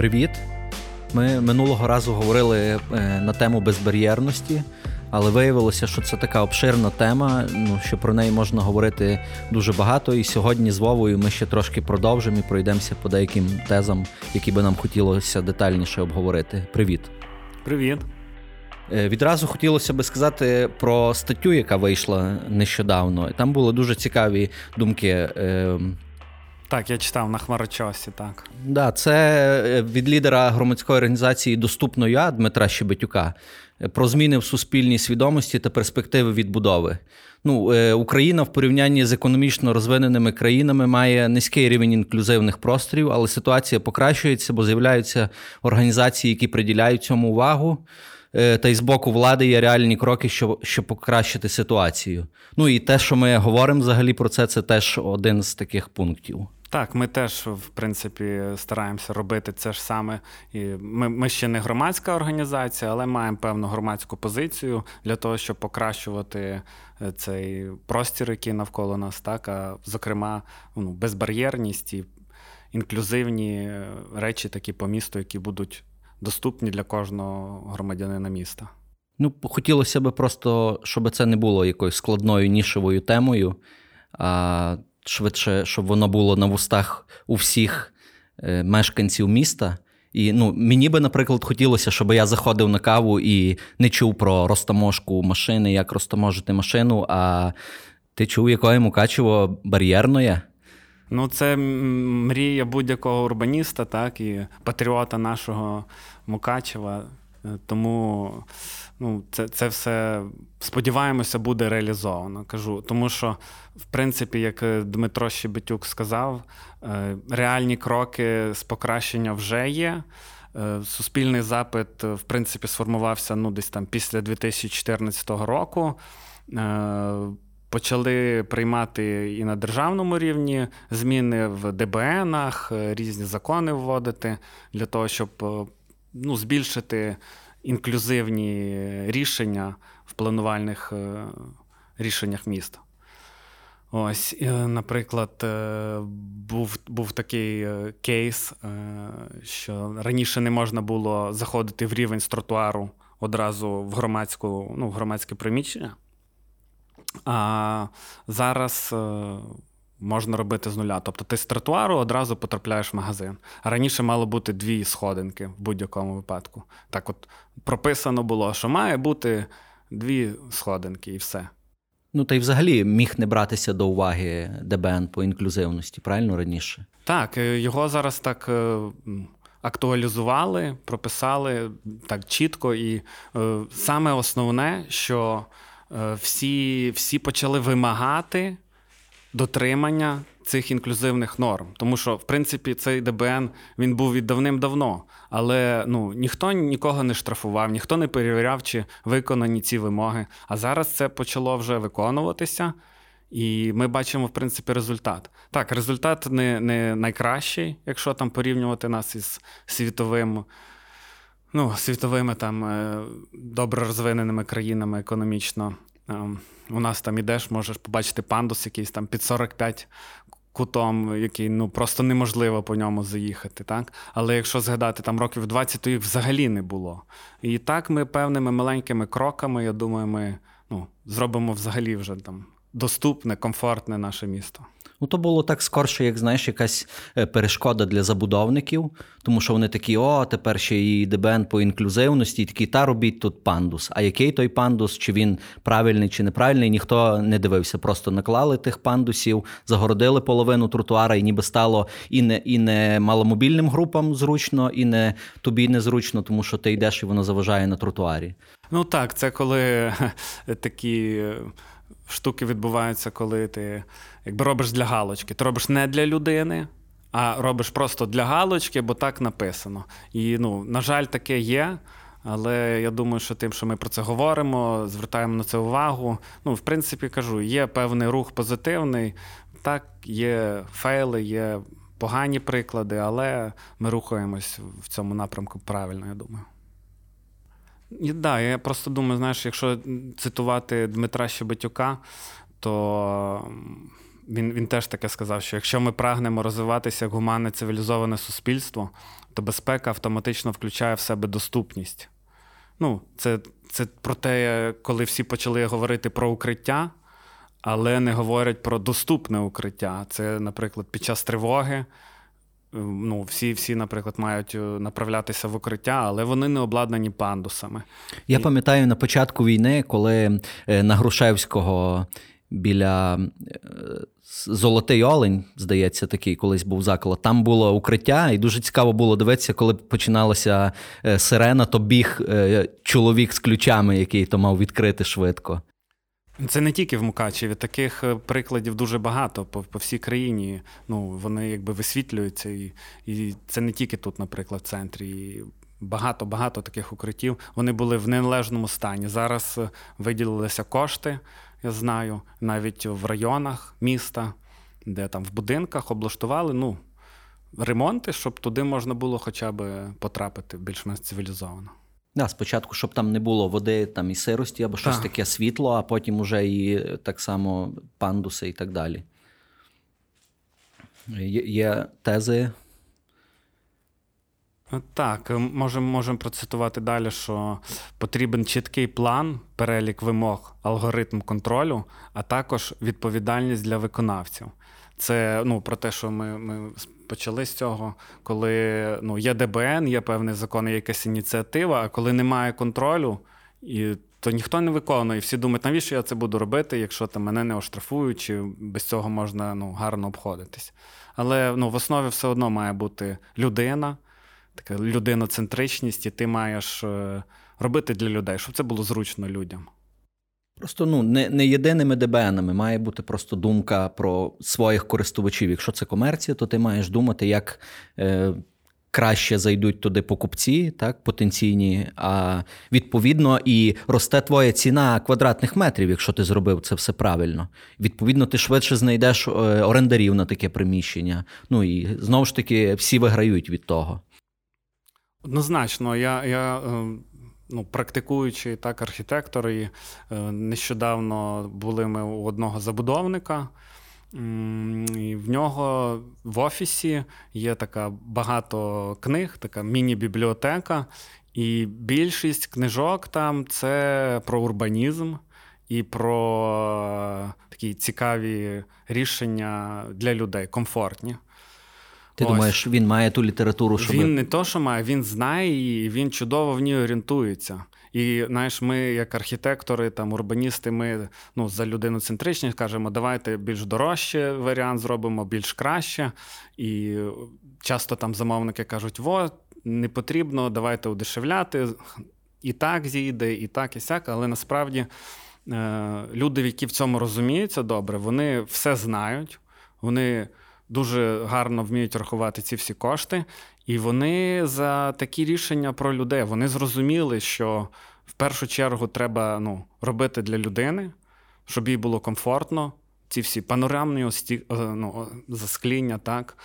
[0.00, 0.30] Привіт!
[1.14, 2.78] Ми минулого разу говорили е,
[3.20, 4.62] на тему безбар'єрності,
[5.10, 10.14] але виявилося, що це така обширна тема, ну що про неї можна говорити дуже багато.
[10.14, 14.62] І сьогодні з Вовою ми ще трошки продовжимо і пройдемося по деяким тезам, які би
[14.62, 16.62] нам хотілося детальніше обговорити.
[16.72, 17.00] Привіт!
[17.64, 17.98] Привіт!
[18.92, 23.30] Е, відразу хотілося би сказати про статтю, яка вийшла нещодавно.
[23.36, 25.28] Там були дуже цікаві думки.
[26.70, 28.44] Так, я читав на хмарочосі, так.
[28.64, 29.12] Да, це
[29.66, 33.34] е, від лідера громадської організації Доступно я Дмитра Щебетюка
[33.82, 36.98] е, про зміни в суспільній свідомості та перспективи відбудови.
[37.44, 43.28] Ну, е, Україна в порівнянні з економічно розвиненими країнами має низький рівень інклюзивних просторів, але
[43.28, 45.28] ситуація покращується, бо з'являються
[45.62, 47.78] організації, які приділяють цьому увагу.
[48.32, 52.26] Та й з боку влади є реальні кроки, щоб щоб покращити ситуацію.
[52.56, 56.48] Ну і те, що ми говоримо взагалі про це, це теж один з таких пунктів.
[56.70, 60.20] Так, ми теж, в принципі, стараємося робити це ж саме.
[60.52, 65.56] І Ми ми ще не громадська організація, але маємо певну громадську позицію для того, щоб
[65.56, 66.62] покращувати
[67.02, 70.42] е, цей простір, який навколо нас, так, а зокрема,
[70.76, 72.04] ну, безбар'єрність і
[72.72, 75.84] інклюзивні е, речі такі по місту, які будуть
[76.20, 78.68] доступні для кожного громадянина міста.
[79.18, 83.56] Ну, хотілося б просто, щоб це не було якоюсь складною нішевою темою.
[84.12, 87.94] а швидше, щоб воно було на вустах у всіх
[88.42, 89.78] е, мешканців міста.
[90.12, 94.46] І ну, мені би, наприклад, хотілося, щоб я заходив на каву і не чув про
[94.46, 97.52] розтаможку машини, як розтаможити машину, а
[98.14, 100.38] ти чув, якої Мукачево бар'єрної.
[101.10, 105.84] Ну, це мрія будь-якого урбаніста, так, і патріота нашого
[106.26, 107.02] Мукачева.
[107.44, 108.34] Е, тому
[108.98, 110.22] ну, це це все
[110.60, 112.44] сподіваємося, буде реалізовано.
[112.44, 113.36] Кажу, тому що,
[113.76, 116.42] в принципі, як е, Дмитро Щебетюк сказав,
[116.82, 120.02] е, реальні кроки з покращення вже є.
[120.84, 125.94] Суспільний запит, в принципі, сформувався ну, десь там після 2014 року.
[127.68, 134.38] Почали приймати і на державному рівні зміни в ДБНах, різні закони вводити
[134.72, 135.30] для того, щоб
[136.12, 137.16] ну, збільшити
[137.62, 139.76] інклюзивні рішення
[140.06, 141.24] в планувальних е,
[141.98, 142.78] рішеннях міста.
[143.92, 145.98] Ось, е, наприклад, е,
[146.48, 147.68] був був такий
[148.00, 148.52] кейс,
[149.42, 152.90] що раніше не можна було заходити в рівень з тротуару
[153.20, 155.96] одразу в громадську, ну, в громадське приміщення.
[157.24, 157.86] А
[158.28, 158.94] зараз
[160.00, 161.00] можна робити з нуля.
[161.00, 163.36] Тобто ти з тротуару одразу потрапляєш в магазин.
[163.62, 166.62] А раніше мало бути дві сходинки в будь-якому випадку.
[166.90, 167.28] Так от
[167.64, 169.46] прописано було, що має бути
[169.90, 171.48] дві сходинки і все.
[172.14, 176.86] Ну, та й взагалі міг не братися до уваги ДБН по інклюзивності, правильно раніше?
[177.04, 178.46] Так, е, його зараз так.
[178.48, 178.78] Е,
[179.62, 181.70] актуалізували, прописали
[182.06, 183.02] так чітко, і
[183.36, 185.46] е, саме основне, що
[186.14, 188.56] всі всі почали вимагати
[189.32, 191.66] дотримання цих інклюзивних норм.
[191.76, 197.14] Тому що, в принципі, цей ДБН він був від давним-давно, але ну, ніхто нікого не
[197.14, 200.26] штрафував, ніхто не перевіряв, чи виконані ці вимоги.
[200.48, 202.72] А зараз це почало вже виконуватися.
[203.30, 205.30] І ми бачимо, в принципі, результат.
[205.50, 210.44] Так, результат не не найкращий, якщо там порівнювати нас із світовим,
[211.52, 213.02] ну, світовими там е,
[213.32, 215.74] добре розвиненими країнами економічно.
[216.10, 216.38] Ем,
[216.70, 219.88] у нас там ідеш, можеш побачити пандус якийсь там під 45
[220.52, 223.64] кутом, який ну просто неможливо по ньому заїхати.
[223.64, 223.92] так?
[224.14, 227.02] Але якщо згадати там років 20, то їх взагалі не було.
[227.42, 230.38] І так ми певними маленькими кроками, я думаю, ми
[230.70, 234.66] ну, зробимо взагалі вже там доступне, комфортне наше місто.
[235.00, 236.88] Ну, то було так скорше, як знаєш, якась
[237.18, 238.90] е, перешкода для забудовників,
[239.22, 243.20] тому що вони такі, о, тепер ще і ДБН по інклюзивності, і такі, та робіть
[243.20, 243.88] тут пандус.
[243.92, 247.78] А який той пандус, чи він правильний, чи неправильний, ніхто не дивився.
[247.78, 253.68] Просто наклали тих пандусів, загородили половину тротуара, і ніби стало і не і не маломобільним
[253.68, 258.34] групам зручно, і не тобі незручно, тому що ти йдеш і воно заважає на тротуарі.
[258.70, 259.92] Ну так, це коли
[260.60, 261.22] такі
[262.08, 263.84] штуки відбуваються, коли ти
[264.24, 265.34] якби робиш для галочки.
[265.34, 266.68] Ти робиш не для людини,
[267.12, 269.84] а робиш просто для галочки, бо так написано.
[270.12, 271.78] І, ну, на жаль, таке є.
[272.24, 276.18] Але я думаю, що тим, що ми про це говоримо, звертаємо на це увагу.
[276.44, 279.14] Ну, в принципі, кажу, є певний рух позитивний.
[279.62, 281.60] Так, є фейли, є
[281.98, 286.44] погані приклади, але ми рухаємось в цьому напрямку правильно, я думаю.
[287.90, 289.78] Так, да, я просто думаю, знаєш, якщо
[290.16, 291.98] цитувати Дмитра Щебетюка,
[292.60, 293.48] то
[294.28, 298.90] він він теж таке сказав, що якщо ми прагнемо розвиватися як гуманне цивілізоване суспільство,
[299.34, 302.08] то безпека автоматично включає в себе доступність.
[302.80, 303.38] Ну, Це
[303.70, 306.90] це про те, коли всі почали говорити про укриття,
[307.62, 310.06] але не говорять про доступне укриття.
[310.10, 311.84] Це, наприклад, під час тривоги.
[312.72, 317.82] Ну, Всі, всі, наприклад, мають е, направлятися в укриття, але вони не обладнані пандусами.
[318.28, 318.42] Я І...
[318.42, 322.06] пам'ятаю на початку війни, коли е, на Грушевського
[322.50, 323.60] біля е,
[324.46, 327.22] Золотий Олень, здається, такий колись був заклад.
[327.22, 330.72] Там було укриття, і дуже цікаво було дивитися, коли починалася
[331.16, 332.20] сирена, то біг
[332.82, 335.62] чоловік з ключами, який то мав відкрити швидко.
[336.48, 340.62] Це не тільки в Мукачеві, таких е, прикладів дуже багато по по всій країні.
[340.88, 342.50] Ну, Вони якби висвітлюються.
[342.50, 342.72] І
[343.06, 345.10] і це не тільки тут, наприклад, в центрі.
[345.10, 345.44] І
[345.82, 347.38] Багато-багато таких укриттів.
[347.54, 349.08] Вони були в неналежному стані.
[349.08, 351.18] Зараз е, виділилися кошти,
[351.62, 354.34] я знаю, навіть в районах міста,
[354.86, 356.78] де там в будинках облаштували ну,
[357.58, 361.70] ремонти, щоб туди можна було хоча б потрапити більш-менш цивілізовано.
[362.14, 365.02] Да, Спочатку, щоб там не було води там і сирості, або щось так.
[365.02, 369.02] таке світло, а потім уже і так само пандуси і так далі.
[371.08, 372.50] Є, є тези.
[374.94, 377.58] Так, можемо можем процитувати далі, що
[377.98, 384.46] потрібен чіткий план, перелік вимог, алгоритм контролю, а також відповідальність для виконавців.
[385.00, 386.70] Це ну, про те, що ми ми
[387.08, 392.12] почали з цього, коли ну, є ДБН, є певний закон, є якась ініціатива, а коли
[392.12, 393.18] немає контролю,
[393.62, 395.18] і, то ніхто не виконує.
[395.18, 398.82] І Всі думають, навіщо я це буду робити, якщо там мене не оштрафують, чи без
[398.82, 400.72] цього можна ну, гарно обходитись.
[401.16, 403.96] Але ну, в основі все одно має бути людина,
[404.54, 407.22] така людиноцентричність, і ти маєш е,
[407.58, 409.68] робити для людей, щоб це було зручно людям.
[410.60, 415.50] Просто ну не не єдиними ДБНами має бути просто думка про своїх користувачів.
[415.50, 417.60] Якщо це комерція, то ти маєш думати, як
[417.98, 418.34] е,
[418.90, 422.42] краще зайдуть туди покупці, так, потенційні, а
[422.72, 427.48] відповідно і росте твоя ціна квадратних метрів, якщо ти зробив це все правильно.
[427.80, 429.30] Відповідно, ти швидше знайдеш е,
[429.62, 431.24] орендарів на таке приміщення.
[431.50, 434.00] Ну і знову ж таки всі виграють від того.
[435.22, 436.24] Однозначно, я.
[436.24, 436.60] я...
[437.50, 439.70] Е, ну, практикуючий так архітектор, і
[440.10, 443.48] е, нещодавно були ми у одного забудовника.
[444.12, 447.04] І В нього в офісі
[447.34, 450.86] є така багато книг, така міні-бібліотека,
[451.34, 455.14] і більшість книжок там це про урбанізм
[455.68, 461.16] і про такі цікаві рішення для людей, комфортні.
[462.20, 462.32] Ти Ось.
[462.32, 463.96] думаєш, він має ту літературу, щоб...
[463.96, 467.64] Він не то, що має, він знає її, він чудово в ній орієнтується.
[467.92, 474.32] І знаєш, ми, як архітектори, там урбаністи, ми ну, за людиноцентричність кажемо, давайте більш дорожче
[474.32, 476.12] варіант зробимо, більш краще.
[476.56, 476.96] І
[477.60, 479.30] часто там замовники кажуть, во,
[479.64, 481.68] не потрібно, давайте удешевляти.
[482.42, 484.86] І так зійде, і так, і сяк, але насправді
[485.48, 489.40] е, люди, які в цьому розуміються добре, вони все знають.
[489.82, 490.28] вони
[490.70, 493.24] дуже гарно вміють рахувати ці всі кошти,
[493.66, 497.68] і вони за такі рішення про людей вони зрозуміли, що
[498.06, 500.92] в першу чергу треба ну, робити для людини,
[501.44, 502.72] щоб їй було комфортно.
[503.08, 506.36] Ці всі панорамні ості, е, ну, заскління, так,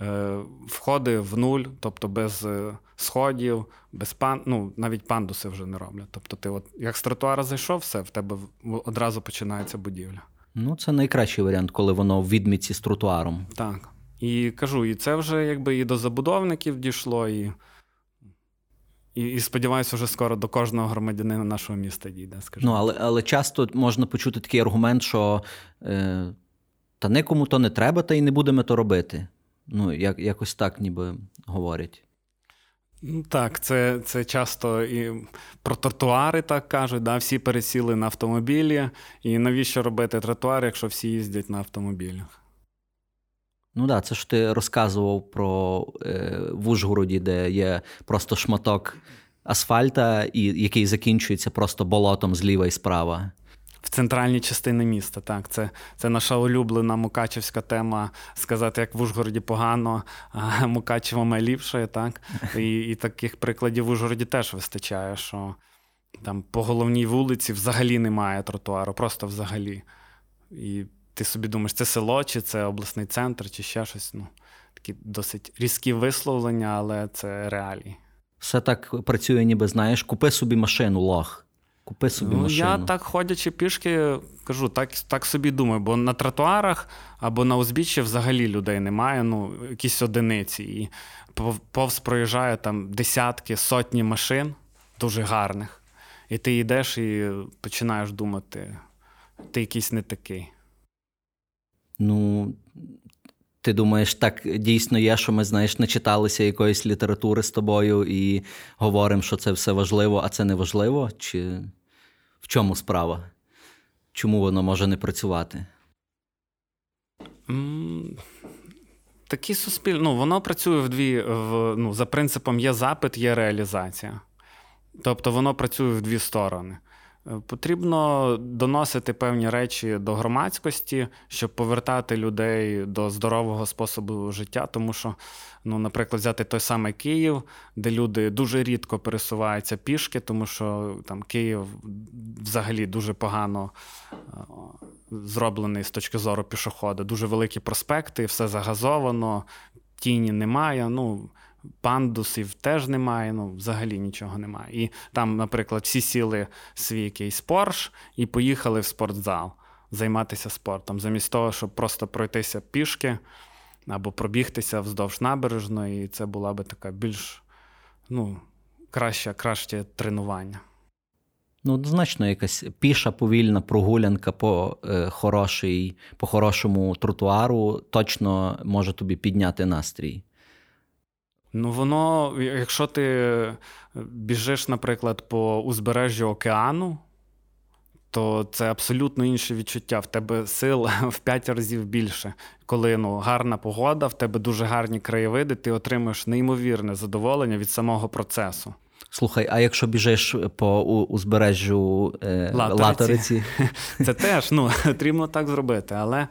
[0.00, 5.78] е, входи в нуль, тобто без е, сходів, без пан, ну, навіть пандуси вже не
[5.78, 6.08] роблять.
[6.10, 8.36] Тобто, ти, от як з тротуара зайшов, все, в тебе
[8.84, 10.22] одразу починається будівля.
[10.54, 13.46] Ну, це найкращий варіант, коли воно в відмітці з тротуаром.
[13.56, 13.88] Так.
[14.20, 17.52] І кажу, і це вже якби і до забудовників дійшло, і
[19.14, 22.36] і, і сподіваюся, вже скоро до кожного громадянина нашого міста дійде.
[22.40, 22.72] скажімо.
[22.72, 25.42] Ну, але але часто можна почути такий аргумент, що
[25.82, 26.26] е,
[26.98, 29.28] та никому то не треба, та й не будемо то робити.
[29.66, 31.14] Ну, як, якось так ніби
[31.46, 32.04] говорять.
[33.06, 35.26] Ну, так, це це часто і
[35.62, 37.02] про тротуари так кажуть.
[37.02, 38.90] да, Всі пересіли на автомобілі.
[39.22, 42.40] І навіщо робити тротуар, якщо всі їздять на автомобілях?
[43.74, 48.96] Ну так, да, це ж ти розказував про е, в Ужгороді, де є просто шматок
[49.42, 53.32] асфальта, і який закінчується просто болотом зліва і справа
[53.84, 55.20] в центральній частині міста.
[55.20, 61.86] Так, Це це наша улюблена Мукачевська тема сказати, як в Ужгороді погано, а Мукачево найліпше.
[61.86, 62.20] Так?
[62.56, 65.54] І і таких прикладів в Ужгороді теж вистачає, що
[66.22, 69.82] там по головній вулиці взагалі немає тротуару, просто взагалі.
[70.50, 74.14] І ти собі думаєш, це село, чи це обласний центр, чи ще щось.
[74.14, 74.26] Ну,
[74.74, 77.96] Такі досить різкі висловлення, але це реалії.
[78.38, 81.43] Все так працює, ніби знаєш, купи собі машину лох.
[81.84, 82.58] Купи собі ну, машину.
[82.58, 86.88] Я так ходячи пішки, кажу, так так собі думаю, бо на тротуарах
[87.18, 90.62] або на узбіччі взагалі людей немає, ну, якісь одиниці.
[90.62, 90.88] І
[91.70, 94.54] повз проїжджає там десятки, сотні машин
[95.00, 95.82] дуже гарних.
[96.28, 98.78] І ти йдеш і починаєш думати,
[99.50, 100.52] ти якийсь не такий.
[101.98, 102.52] Ну,
[103.64, 108.42] ти думаєш, так дійсно є, що ми, знаєш, не читалися якоїсь літератури з тобою і
[108.76, 111.10] говоримо, що це все важливо, а це не важливо?
[111.18, 111.60] Чи
[112.40, 113.30] в чому справа?
[114.12, 115.66] Чому воно може не працювати?
[119.28, 120.00] Такі суспільні.
[120.00, 121.20] Ну, воно працює в дві.
[121.20, 124.20] В, ну, За принципом є запит, є реалізація.
[125.04, 126.78] Тобто воно працює в дві сторони.
[127.46, 134.66] Потрібно доносити певні речі до громадськості, щоб повертати людей до здорового способу життя.
[134.66, 135.14] Тому що,
[135.64, 137.42] ну, наприклад, взяти той самий Київ,
[137.76, 141.66] де люди дуже рідко пересуваються пішки, тому що там Київ
[142.42, 143.70] взагалі дуже погано
[144.12, 144.16] е,
[145.10, 147.04] зроблений з точки зору пішохода.
[147.04, 149.44] Дуже великі проспекти, все загазовано,
[149.96, 150.88] тіні немає.
[150.88, 151.30] Ну,
[151.80, 154.84] пандусів теж немає, ну взагалі нічого немає.
[154.84, 159.52] І там, наприклад, всі сіли свій якийсь Порш і поїхали в спортзал
[159.90, 163.18] займатися спортом, замість того, щоб просто пройтися пішки
[163.86, 167.42] або пробігтися вздовж набережної, і це була би така більш
[168.08, 168.36] ну,
[168.90, 170.60] краще, краще тренування.
[171.64, 179.16] Ну, однозначно, якась піша повільна прогулянка по е, хорошій, по хорошому тротуару точно може тобі
[179.16, 180.24] підняти настрій.
[181.56, 183.54] Ну, воно, якщо ти
[183.94, 186.98] біжиш, наприклад, по узбережжю океану,
[188.10, 189.98] то це абсолютно інше відчуття.
[189.98, 192.34] В тебе сил в п'ять разів більше.
[192.66, 198.08] Коли ну, гарна погода, в тебе дуже гарні краєвиди, ти отримуєш неймовірне задоволення від самого
[198.08, 198.74] процесу.
[199.10, 202.82] Слухай, а якщо біжиш по узбережжю е, Латориці?
[202.82, 203.44] Латориці?
[204.04, 205.94] Це теж ну, потрібно так зробити.
[205.94, 206.28] Але Е,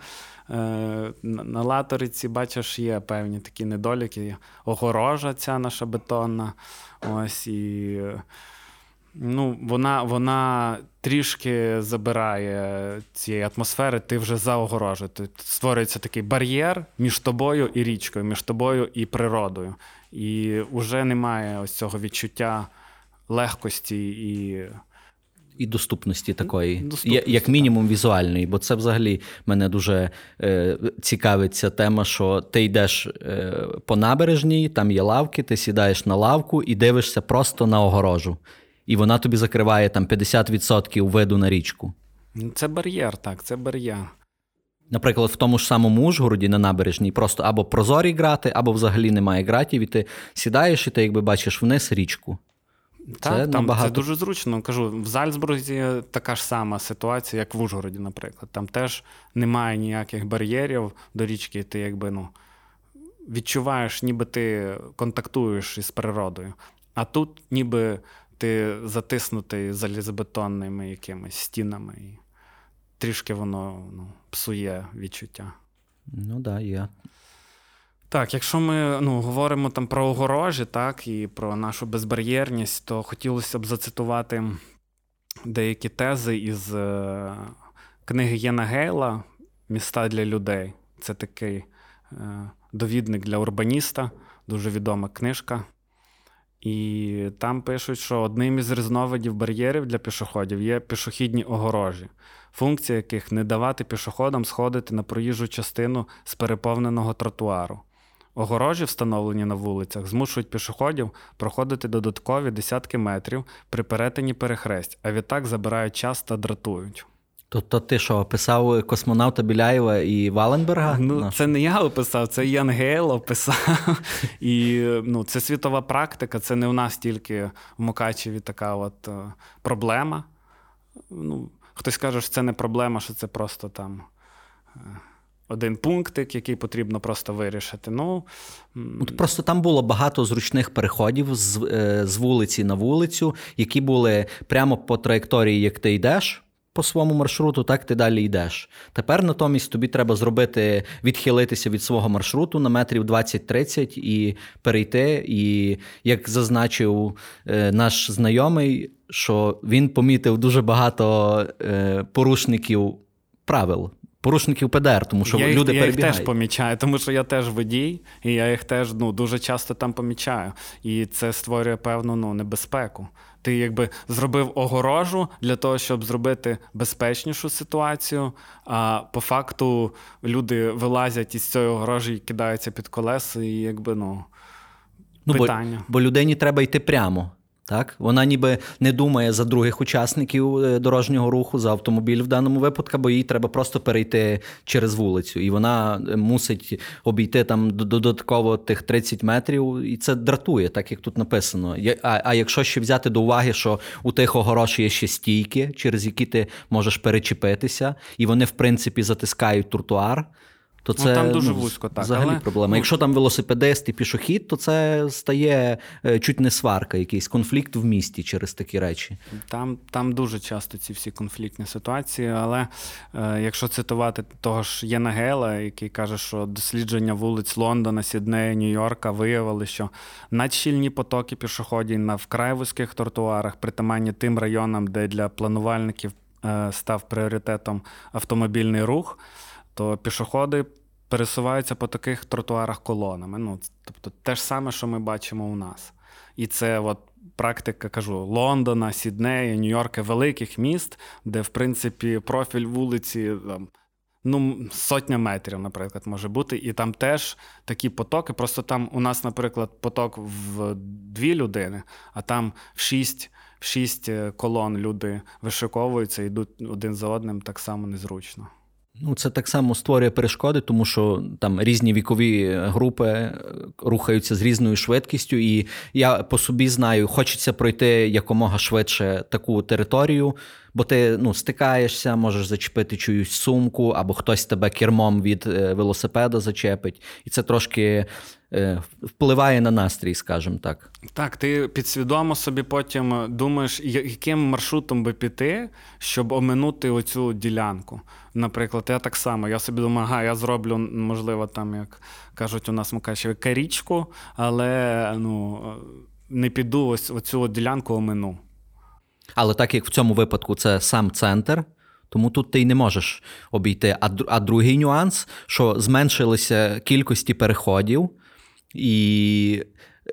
[1.24, 4.36] на латориці, бачиш, є певні такі недоліки.
[4.66, 6.54] Огорожа ця наша бетонна.
[7.12, 8.02] Ось і
[9.14, 15.10] ну, вона вона трішки забирає цієї атмосфери, ти вже за огорожею.
[15.38, 19.76] Створюється такий бар'єр між тобою і річкою, між тобою і природою.
[20.12, 22.68] І вже немає ось цього відчуття
[23.30, 24.64] легкості і
[25.58, 30.10] і доступності такої, доступності, як мінімум візуальної, бо це взагалі мене дуже
[30.42, 33.54] е, цікавить ця тема, що ти йдеш е,
[33.86, 38.38] по набережній, там є лавки, ти сідаєш на лавку і дивишся просто на огорожу.
[38.86, 41.94] І вона тобі закриває там 50% виду на річку.
[42.56, 44.10] Це бар'єр, так, це бар'єр.
[44.90, 49.44] Наприклад, в тому ж самому Ужгороді на набережній просто або прозорі грати, або взагалі немає
[49.44, 52.38] гратів, і ти сідаєш, і ти якби бачиш вниз річку.
[53.08, 53.88] Так, це там набагато...
[53.88, 54.62] це дуже зручно.
[54.62, 58.50] Кажу, в Зальцбурзі така ж сама ситуація, як в Ужгороді, наприклад.
[58.52, 59.04] Там теж
[59.36, 62.28] немає ніяких бар'єрів до річки, ти якби ну,
[63.30, 66.54] відчуваєш, ніби ти контактуєш із природою.
[66.94, 68.00] А тут ніби
[68.38, 72.20] ти затиснутий залізобетонними якимись стінами, і
[72.98, 75.54] трішки воно ну, псує відчуття.
[76.08, 76.88] Ну так, да, є.
[78.14, 83.60] Так, якщо ми ну, говоримо там про огорожі, так, і про нашу безбар'єрність, то хотілося
[83.60, 84.44] б зацитувати
[85.46, 87.34] деякі тези із е,
[88.06, 89.24] книги Єна Гейла
[89.70, 90.74] Міста для людей.
[91.00, 91.64] Це такий
[92.12, 94.12] е, довідник для урбаніста,
[94.48, 95.64] дуже відома книжка.
[96.62, 102.08] І там пишуть, що одним із різновидів бар'єрів для пішоходів є пішохідні огорожі,
[102.52, 107.82] функція яких не давати пішоходам сходити на проїжджу частину з переповненого тротуару.
[108.36, 115.46] Огорожі, встановлені на вулицях, змушують пішоходів проходити додаткові десятки метрів при перетині перехресть, а відтак
[115.46, 117.06] забирають час та дратують.
[117.50, 120.98] Тобто ти що, описав космонавта Біляєва і Валенберга?
[121.00, 121.36] Ну, Наш?
[121.36, 123.98] це не я описав, це Ян Гейл описав.
[124.40, 129.34] І ну, це світова практика, це не у нас тільки в Мукачеві така от е,
[129.62, 130.24] проблема.
[131.10, 134.02] Ну, Хтось каже, що це не проблема, що це просто там.
[135.54, 137.92] Один пунктик, який потрібно просто вирішити.
[137.92, 138.24] Ну,
[139.18, 144.78] Просто там було багато зручних переходів з е, з вулиці на вулицю, які були прямо
[144.78, 146.44] по траєкторії, як ти йдеш.
[146.76, 148.70] По своєму маршруту, так ти далі йдеш.
[148.94, 155.26] Тепер натомість тобі треба зробити, відхилитися від свого маршруту на метрів 20-30 і перейти.
[155.28, 162.96] І як зазначив е, наш знайомий, що він помітив дуже багато е, порушників
[163.46, 163.92] правил
[164.24, 166.00] порушників ПДР, тому що я люди їх, перебігають.
[166.00, 169.40] Я їх теж помічаю, тому що я теж водій, і я їх теж ну, дуже
[169.40, 170.54] часто там помічаю.
[170.84, 173.08] І це створює певну ну, небезпеку.
[173.42, 178.34] Ти якби зробив огорожу для того, щоб зробити безпечнішу ситуацію.
[178.66, 184.24] А по факту люди вилазять із цієї огорожі і кидаються під колеса, і якби ну.
[185.26, 185.78] Ну, питання.
[185.78, 187.32] Бо, бо людині треба йти прямо.
[187.66, 192.60] Так, вона ніби не думає за других учасників е, дорожнього руху за автомобіль в даному
[192.60, 198.58] випадку, бо їй треба просто перейти через вулицю, і вона е, мусить обійти там додатково
[198.58, 201.78] тих 30 метрів, і це дратує, так як тут написано.
[202.04, 206.06] А а якщо ще взяти до уваги, що у тих огорош є ще стійки, через
[206.06, 210.26] які ти можеш перечепитися, і вони в принципі затискають тротуар
[210.84, 212.04] то ну, це ну, там дуже ну, вузько, так.
[212.04, 212.40] взагалі але...
[212.40, 212.68] проблема.
[212.68, 212.76] Ну...
[212.76, 217.86] Якщо там велосипедист і пішохід, то це стає е, чуть не сварка, якийсь конфлікт в
[217.86, 219.18] місті через такі речі.
[219.50, 222.68] Там там дуже часто ці всі конфліктні ситуації, але
[223.16, 229.12] е, якщо цитувати того ж Єна Гейла, який каже, що дослідження вулиць Лондона, Сіднея, Нью-Йорка
[229.12, 229.90] виявили, що
[230.32, 236.12] надщільні потоки пішоходів на вкрай вузьких тротуарах, притаманні тим районам, де для планувальників
[236.46, 239.18] е, став пріоритетом автомобільний рух
[239.74, 240.66] то пішоходи
[241.10, 243.40] пересуваються по таких тротуарах колонами.
[243.40, 245.94] Ну, Тобто те ж саме, що ми бачимо у нас.
[246.36, 247.00] І це от
[247.36, 253.34] практика, кажу, Лондона, Сіднея, Нью-Йорка, великих міст, де, в принципі, профіль вулиці.
[253.48, 253.68] там,
[254.26, 256.58] Ну, сотня метрів, наприклад, може бути.
[256.58, 258.34] І там теж такі потоки.
[258.34, 260.76] Просто там у нас, наприклад, поток в
[261.14, 267.08] дві людини, а там в шість в шість е, колон люди вишиковуються, йдуть один за
[267.08, 268.48] одним так само незручно.
[269.02, 273.34] Ну, це так само створює перешкоди, тому що там різні вікові групи е,
[273.78, 280.36] рухаються з різною швидкістю, і я по собі знаю, хочеться пройти якомога швидше таку територію,
[280.74, 286.40] бо ти ну, стикаєшся, можеш зачепити чиюсь сумку, або хтось тебе кермом від е, велосипеда
[286.40, 287.02] зачепить.
[287.26, 288.06] І це трошки
[288.54, 290.92] е, впливає на настрій, скажімо так.
[291.14, 298.02] Так, ти підсвідомо собі потім думаєш, яким маршрутом би піти, щоб оминути оцю ділянку.
[298.34, 302.02] Наприклад, я так само, я собі думаю, ага, я зроблю, можливо, там, як
[302.36, 304.06] кажуть, у нас Мукачеві, карічку,
[304.36, 305.62] але ну,
[306.30, 308.38] не піду ось оцю ділянку омину.
[309.36, 311.64] Але так як в цьому випадку це сам центр,
[312.10, 313.98] тому тут ти й не можеш обійти.
[314.02, 318.10] А а другий нюанс, що зменшилися кількості переходів,
[318.74, 319.64] і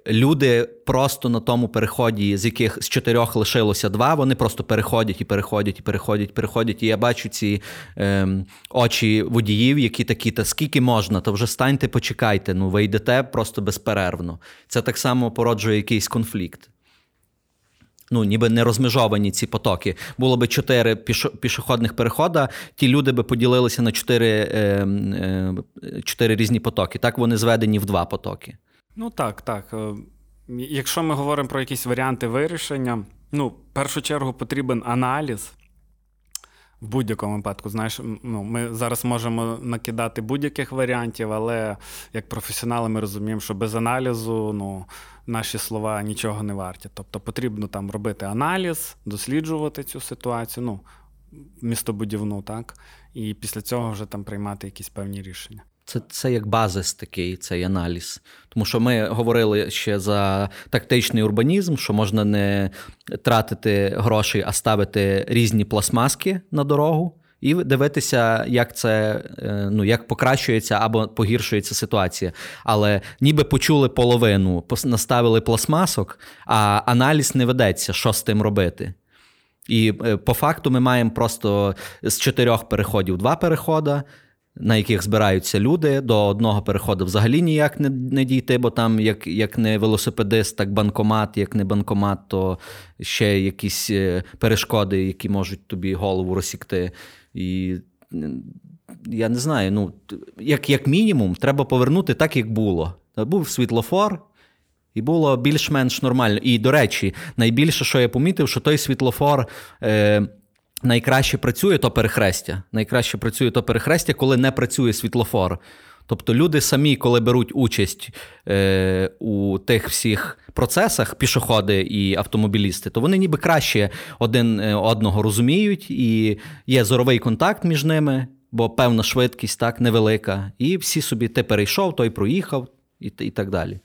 [0.06, 5.24] люди просто на тому переході, з яких з чотирьох лишилося два, вони просто переходять і
[5.24, 6.82] переходять, і переходять, переходять.
[6.82, 7.62] І я бачу ці
[7.98, 8.28] е,
[8.70, 12.54] очі водіїв, які такі, та скільки можна, то вже станьте, почекайте.
[12.54, 14.38] Ну, ви йдете просто безперервно.
[14.68, 16.70] Це так само породжує якийсь конфлікт
[18.10, 19.96] ну ніби не розмежовані ці потоки.
[20.18, 20.96] Було би чотири
[21.40, 24.56] пішохідних переходи, ті люди би поділилися на чотири е,
[25.14, 25.54] е,
[26.04, 26.98] чотири різні потоки.
[26.98, 28.56] Так вони зведені в два потоки.
[28.96, 29.64] Ну так, так.
[29.72, 29.94] Е,
[30.48, 35.52] якщо ми говоримо про якісь варіанти вирішення, ну, в першу чергу потрібен аналіз.
[36.80, 41.76] В будь-якому випадку, знаєш, ну, ми зараз можемо накидати будь-яких варіантів, але
[42.12, 44.84] як професіонали ми розуміємо, що без аналізу ну,
[45.26, 46.88] наші слова нічого не варті.
[46.94, 50.80] Тобто потрібно там робити аналіз, досліджувати цю ситуацію, ну,
[51.62, 52.74] містобудівну, так,
[53.14, 55.62] і після цього вже там приймати якісь певні рішення.
[55.90, 58.22] Це це як базис такий цей аналіз.
[58.48, 62.70] Тому що ми говорили ще за тактичний урбанізм, що можна не
[63.22, 67.14] тратити гроші, а ставити різні пластмаски на дорогу.
[67.40, 72.32] І дивитися, як це е, ну як покращується або погіршується ситуація.
[72.64, 78.94] Але ніби почули половину, наставили пластмасок, а аналіз не ведеться, що з тим робити.
[79.68, 84.02] І е, по факту ми маємо просто з чотирьох переходів два переходи
[84.56, 86.00] на яких збираються люди.
[86.00, 90.72] До одного переходу взагалі ніяк не не дійти, бо там, як як не велосипедист, так
[90.72, 92.58] банкомат, як не банкомат, то
[93.00, 96.92] ще якісь е, перешкоди, які можуть тобі голову розсікти.
[97.34, 97.76] І
[99.06, 99.92] я не знаю, ну,
[100.38, 102.94] як, як мінімум, треба повернути так, як було.
[103.16, 104.22] Був світлофор.
[104.94, 106.38] І було більш-менш нормально.
[106.42, 109.46] І, до речі, найбільше, що я помітив, що той світлофор
[109.82, 110.28] е,
[110.82, 112.62] найкраще працює то перехрестя.
[112.72, 115.58] Найкраще працює то перехрестя, коли не працює світлофор.
[116.06, 118.10] Тобто люди самі, коли беруть участь
[118.48, 125.22] е, у тих всіх процесах, пішоходи і автомобілісти, то вони ніби краще один е, одного
[125.22, 130.52] розуміють, і є зоровий контакт між ними, бо певна швидкість так невелика.
[130.58, 132.68] І всі собі ти перейшов, той проїхав,
[133.00, 133.80] і, і так далі.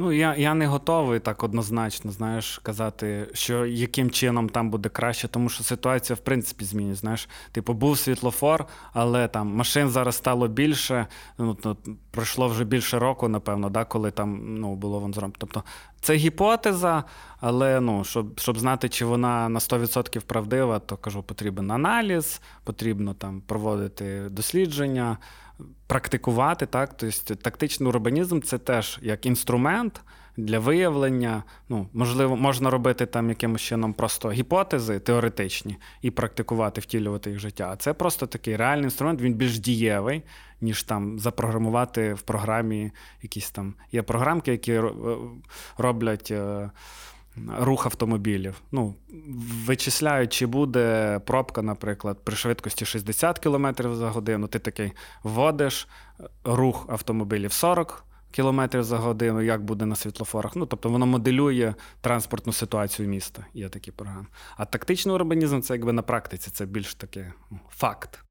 [0.00, 5.28] Ну, я я не готовий так однозначно, знаєш, казати, що яким чином там буде краще,
[5.28, 7.00] тому що ситуація, в принципі, змінюється.
[7.00, 11.06] Знаєш, типу, був світлофор, але там машин зараз стало більше.
[11.38, 11.76] Ну, то,
[12.10, 15.34] пройшло вже більше року, напевно, да, коли там ну, було вон зроблено.
[15.38, 15.62] Тобто,
[16.00, 17.04] це гіпотеза,
[17.40, 23.14] але ну, щоб щоб знати, чи вона на 100% правдива, то кажу, потрібен аналіз, потрібно
[23.14, 25.18] там проводити дослідження
[25.86, 26.66] практикувати.
[26.66, 30.00] так, тобто Тактичний урбанізм це теж як інструмент
[30.36, 31.42] для виявлення.
[31.68, 37.42] Ну, Можливо, можна робити там якимось чином просто гіпотези теоретичні і практикувати, втілювати їх в
[37.42, 37.70] життя.
[37.72, 40.22] А це просто такий реальний інструмент, він більш дієвий,
[40.60, 42.92] ніж там запрограмувати в програмі
[43.22, 43.74] якісь там.
[43.92, 44.80] Є програмки, які
[45.78, 46.32] роблять.
[47.38, 48.62] Е, рух автомобілів.
[48.72, 48.94] Ну,
[49.64, 54.46] Вичисляють, чи буде пробка, наприклад, при швидкості 60 км за годину.
[54.46, 55.88] Ти такий вводиш
[56.44, 60.56] рух автомобілів 40 км за годину, як буде на світлофорах.
[60.56, 63.46] Ну, Тобто воно моделює транспортну ситуацію міста.
[63.54, 64.26] Є такі програми.
[64.56, 68.24] А тактичний урбанізм це якби на практиці, це більш таке ну, факт.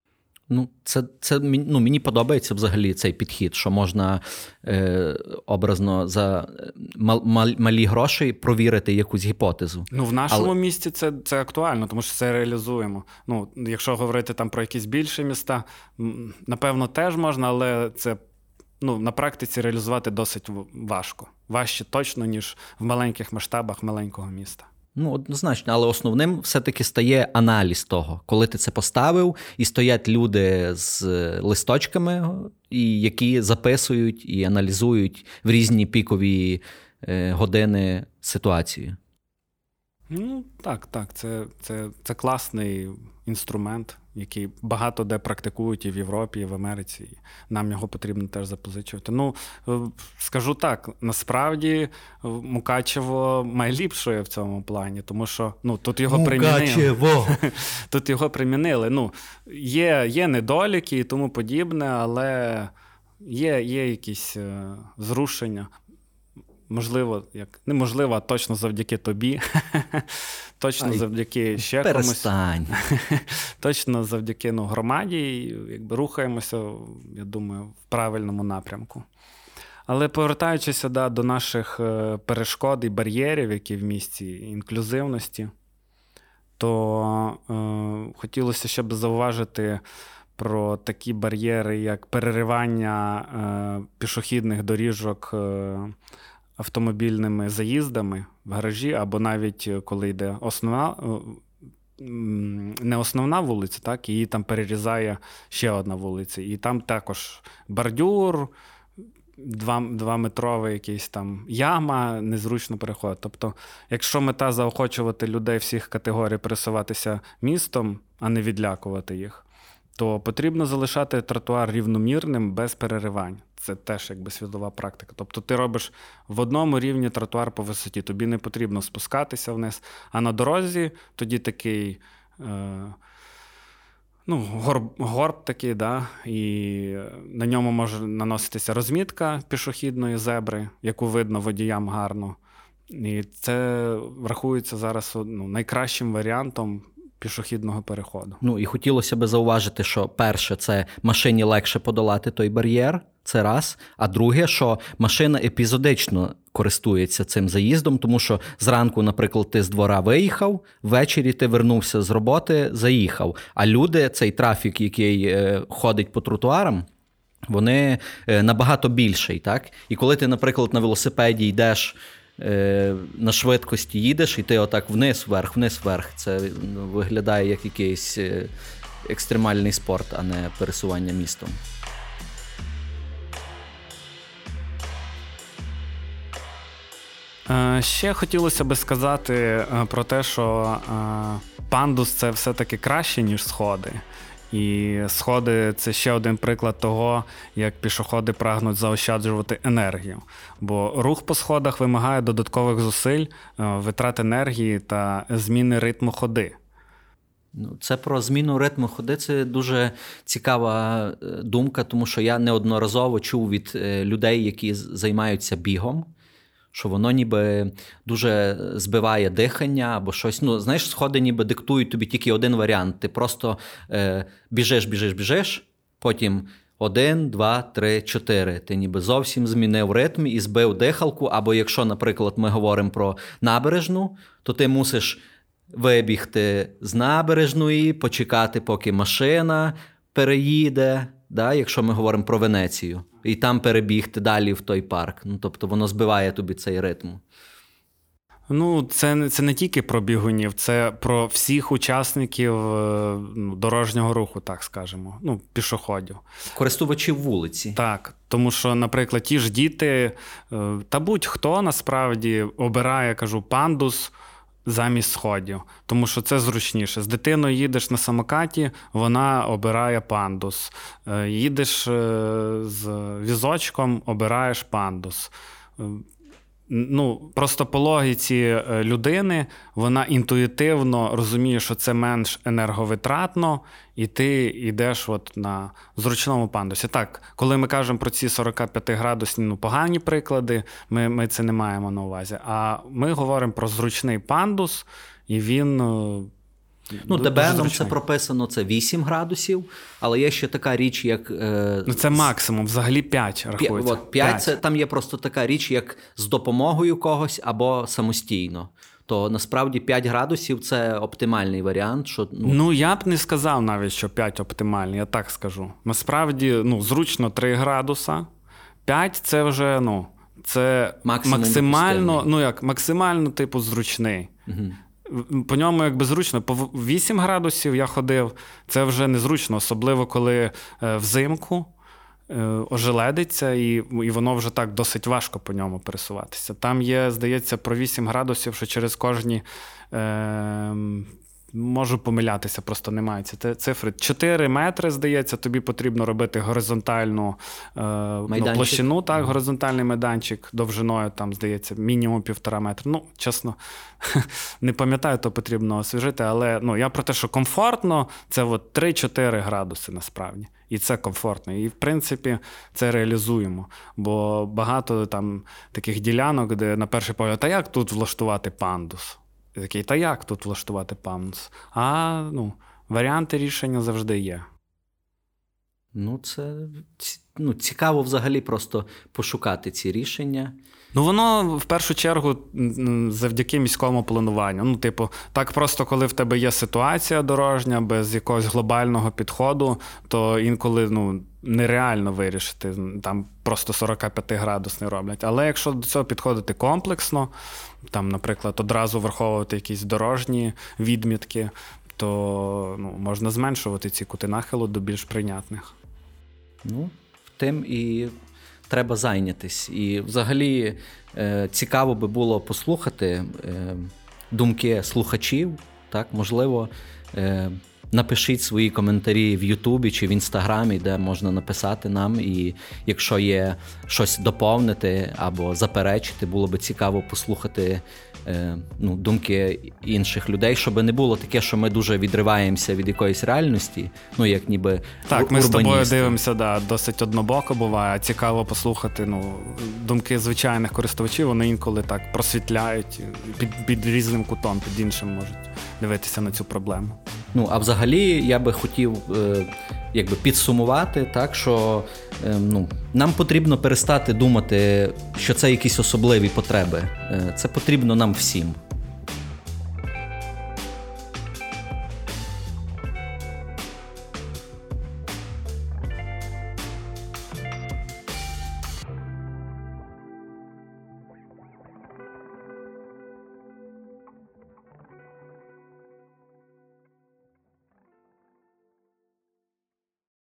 [0.49, 4.21] Ну, це це ну, мені подобається взагалі цей підхід, що можна
[4.65, 6.47] е, образно за
[6.95, 9.86] мал, мал, малі гроші провірити якусь гіпотезу.
[9.91, 10.55] Ну, в нашому Але...
[10.55, 13.03] місті це це актуально, тому що це реалізуємо.
[13.27, 15.63] Ну, Якщо говорити там про якісь більші міста,
[16.47, 18.17] напевно, теж можна, але це
[18.81, 21.27] ну, на практиці реалізувати досить важко.
[21.47, 24.65] Важче точно, ніж в маленьких масштабах маленького міста.
[24.99, 30.75] Ну, однозначно, але основним все-таки стає аналіз того, коли ти це поставив, і стоять люди
[30.75, 31.01] з
[31.41, 32.29] листочками,
[32.69, 36.62] і які записують і аналізують в різні пікові
[37.01, 38.97] е, години ситуацію.
[40.10, 42.89] Ну, так, так, це, це, це класний
[43.25, 47.17] інструмент який багато де практикують і в Європі, і в Америці.
[47.49, 49.12] Нам його потрібно теж запозичувати.
[49.12, 49.36] Ну,
[49.67, 49.80] е,
[50.17, 51.89] скажу так, насправді е,
[52.27, 56.95] Мукачево найліпшує в цьому плані, тому що ну, тут його примінили.
[57.89, 58.89] Тут його примінили.
[58.89, 59.12] Ну,
[59.53, 62.69] Є є недоліки і тому подібне, але
[63.19, 65.67] є, є якісь е, зрушення
[66.69, 69.41] можливо, як неможливо, а точно завдяки тобі.
[70.60, 72.65] Точно Ай, завдяки ще перестань.
[72.65, 73.21] комусь.
[73.60, 76.58] Точно завдяки ну, громаді, якби рухаємося,
[77.15, 79.03] я думаю, в правильному напрямку.
[79.86, 85.49] Але повертаючись да, до наших е, перешкод і бар'єрів, які в місті інклюзивності,
[86.58, 89.80] то е, хотілося ще б зауважити
[90.36, 95.32] про такі бар'єри, як переривання е, пішохідних доріжок.
[95.34, 95.80] Е,
[96.58, 100.96] автомобільними заїздами в гаражі, або навіть е, коли йде основна.
[101.04, 101.20] Е,
[102.00, 105.17] не основна вулиця, так, її там перерізає
[105.50, 106.41] ще одна вулиця.
[106.41, 108.48] І там також бордюр,
[109.91, 113.17] двометровий якийсь там яма, незручно переходить.
[113.22, 113.54] Тобто,
[113.89, 119.46] якщо мета заохочувати людей всіх категорій пересуватися містом, а не відлякувати їх,
[119.96, 123.38] то потрібно залишати тротуар рівномірним без переривань.
[123.67, 125.13] Це теж якби світова практика.
[125.15, 125.93] Тобто ти робиш
[126.27, 129.84] в одному рівні тротуар по висоті, тобі не потрібно спускатися вниз.
[130.12, 131.99] А на дорозі тоді такий
[132.39, 132.93] е,
[134.27, 141.39] ну, горб, горб такий, да, і на ньому може наноситися розмітка пішохідної зебри, яку видно
[141.39, 142.36] водіям гарно.
[142.89, 146.82] І це врахується зараз ну, найкращим варіантом
[147.19, 148.36] пішохідного переходу.
[148.41, 153.01] Ну і хотілося би зауважити, що перше, це машині легше подолати той бар'єр.
[153.23, 153.77] Це раз.
[153.97, 159.99] А друге, що машина епізодично користується цим заїздом, тому що зранку, наприклад, ти з двора
[159.99, 163.36] виїхав, ввечері ти вернувся з роботи, заїхав.
[163.56, 166.86] А люди, цей трафік, який е, ходить по тротуарам,
[167.47, 169.39] вони е, набагато більший.
[169.39, 169.71] так?
[169.89, 171.95] І коли ти, наприклад, на велосипеді йдеш.
[172.41, 176.10] Е, на швидкості їдеш, і ти отак вниз, вверх, вниз, вверх.
[176.15, 176.39] Це
[176.76, 178.17] виглядає як якийсь
[179.10, 181.50] екстремальний спорт, а не пересування містом.
[187.50, 193.43] Е, ще хотілося би сказати е, про те, що е, пандус це все-таки краще, ніж
[193.43, 193.91] сходи.
[194.51, 197.23] І сходи це ще один приклад того,
[197.55, 200.21] як пішоходи прагнуть заощаджувати енергію.
[200.62, 203.25] Бо рух по сходах вимагає додаткових зусиль,
[203.57, 206.55] витрат енергії та зміни ритму ходи.
[207.53, 209.15] Ну, це про зміну ритму ходи.
[209.15, 209.91] Це дуже
[210.25, 211.12] цікава
[211.43, 213.71] думка, тому що я неодноразово чув від
[214.03, 216.05] людей, які займаються бігом
[216.71, 217.71] що воно ніби
[218.06, 220.41] дуже збиває дихання або щось.
[220.41, 222.95] Ну, знаєш, сходи ніби диктують тобі тільки один варіант.
[222.99, 223.58] Ти просто
[223.91, 225.63] е, біжиш, біжиш, біжиш,
[225.99, 226.47] потім
[226.80, 228.60] Один, два, три, чотири.
[228.60, 231.25] Ти ніби зовсім змінив ритм і збив дихалку.
[231.25, 235.19] Або якщо, наприклад, ми говоримо про набережну, то ти мусиш
[235.73, 239.73] вибігти з набережної, почекати, поки машина
[240.13, 241.08] переїде.
[241.29, 245.21] Да, Якщо ми говоримо про Венецію, і там перебігти далі в той парк.
[245.25, 247.07] Ну, Тобто воно збиває тобі цей ритм.
[248.49, 254.63] Ну, це це не тільки про бігунів, це про всіх учасників е, дорожнього руху, так
[254.63, 256.17] скажемо, ну, пішоходів.
[256.55, 257.73] Користувачів вулиці.
[257.77, 258.13] Так.
[258.27, 260.11] Тому що, наприклад, ті ж діти,
[260.53, 264.11] е, та будь-хто насправді обирає, кажу, пандус.
[264.69, 267.01] Замість сходів, тому що це зручніше.
[267.01, 270.71] З дитиною їдеш на самокаті, вона обирає пандус.
[271.08, 271.84] Е, їдеш
[272.63, 272.88] з
[273.21, 275.32] візочком, обираєш пандус
[276.69, 283.62] ну, просто по логіці е, людини вона інтуїтивно розуміє, що це менш енерговитратно,
[283.95, 286.88] і ти йдеш от на зручному пандусі.
[286.88, 291.51] Так, коли ми кажемо про ці 45 градусні ну, погані приклади, ми, ми це не
[291.51, 292.38] маємо на увазі.
[292.45, 294.86] А ми говоримо про зручний пандус,
[295.27, 295.82] і він.
[297.06, 299.65] Ну, ДБНом це прописано це 8 градусів,
[300.00, 301.32] але є ще така річ, як.
[301.32, 303.93] Е, ну, Це максимум, взагалі 5 рахується.
[303.93, 304.43] От, 5, 5.
[304.43, 308.69] Це, там є просто така річ, як з допомогою когось або самостійно.
[309.06, 312.08] То насправді 5 градусів це оптимальний варіант.
[312.08, 315.71] Що, Ну ну я б не сказав навіть, що 5 оптимальний, я так скажу.
[315.86, 318.26] Насправді, ну, зручно 3 градуса.
[318.86, 320.08] 5 це вже ну,
[320.43, 324.30] це Максимум максимально, ну як, максимально, типу, зручний.
[324.47, 324.71] Угу.
[325.48, 326.41] По ньому якби зручно.
[326.41, 328.32] По 8 градусів я ходив,
[328.67, 330.52] це вже незручно, особливо коли
[330.84, 331.65] е, взимку
[332.30, 336.54] е, ожеледиться, і і воно вже так досить важко по ньому пересуватися.
[336.54, 339.41] Там є, здається, про 8 градусів, що через кожні
[339.93, 340.76] е,
[341.53, 343.91] Можу помилятися, просто немає ці цифри.
[343.91, 347.36] 4 метри, здається, тобі потрібно робити горизонтальну
[347.77, 347.81] е,
[348.29, 352.91] ну, площину, так, горизонтальний майданчик довжиною, там, здається, мінімум півтора метра.
[352.91, 353.55] Ну, чесно,
[354.62, 359.41] не пам'ятаю, то потрібно освіжити, але ну, я про те, що комфортно, це от 3-4
[359.41, 360.47] градуси насправді.
[360.69, 361.53] І це комфортно.
[361.53, 362.39] І, в принципі,
[362.73, 363.67] це реалізуємо.
[363.97, 369.19] Бо багато там таких ділянок, де на перший погляд, а як тут влаштувати пандус?
[369.58, 371.52] Ти такий, та як тут влаштувати памс?
[371.72, 372.54] А ну,
[372.89, 374.46] варіанти рішення завжди є.
[375.93, 376.67] Ну, це
[377.38, 380.54] ну, цікаво взагалі просто пошукати ці рішення.
[380.93, 382.38] Ну, воно в першу чергу
[383.10, 384.63] завдяки міському плануванню.
[384.63, 390.39] Ну, типу, так просто, коли в тебе є ситуація дорожня без якогось глобального підходу, то
[390.39, 392.76] інколи ну, нереально вирішити.
[393.04, 395.23] Там просто 45 градусний роблять.
[395.23, 397.28] Але якщо до цього підходити комплексно,
[397.91, 401.50] там, наприклад, одразу враховувати якісь дорожні відмітки,
[401.97, 405.73] то ну, можна зменшувати ці кути нахилу до більш прийнятних.
[406.63, 406.89] Ну,
[407.38, 408.08] тим і
[408.67, 409.69] треба зайнятись.
[409.69, 410.78] І взагалі
[411.17, 413.23] е, цікаво би було послухати е,
[414.32, 415.52] думки слухачів.
[415.89, 416.69] Так, можливо,
[417.15, 417.50] е,
[417.91, 422.19] напишіть свої коментарі в Ютубі чи в Інстаграмі, де можна написати нам.
[422.19, 423.56] І якщо є
[423.88, 427.82] щось доповнити або заперечити, було би цікаво послухати
[428.28, 433.23] Е, ну, думки інших людей, щоб не було таке, що ми дуже відриваємося від якоїсь
[433.23, 433.91] реальності.
[434.17, 438.00] Ну, як ніби Так, ми з тобою дивимося, да, досить однобоко буває.
[438.00, 439.34] Цікаво послухати ну,
[439.86, 443.00] думки звичайних користувачів, вони інколи так просвітляють
[443.38, 445.50] під, під різним кутом, під іншим можуть
[445.82, 446.95] дивитися на цю проблему.
[447.33, 449.45] Ну, а взагалі, я би хотів е,
[449.93, 451.83] якби підсумувати, так що
[452.27, 456.81] е, ну, нам потрібно перестати думати, що це якісь особливі потреби.
[457.11, 458.53] Е, це потрібно нам всім.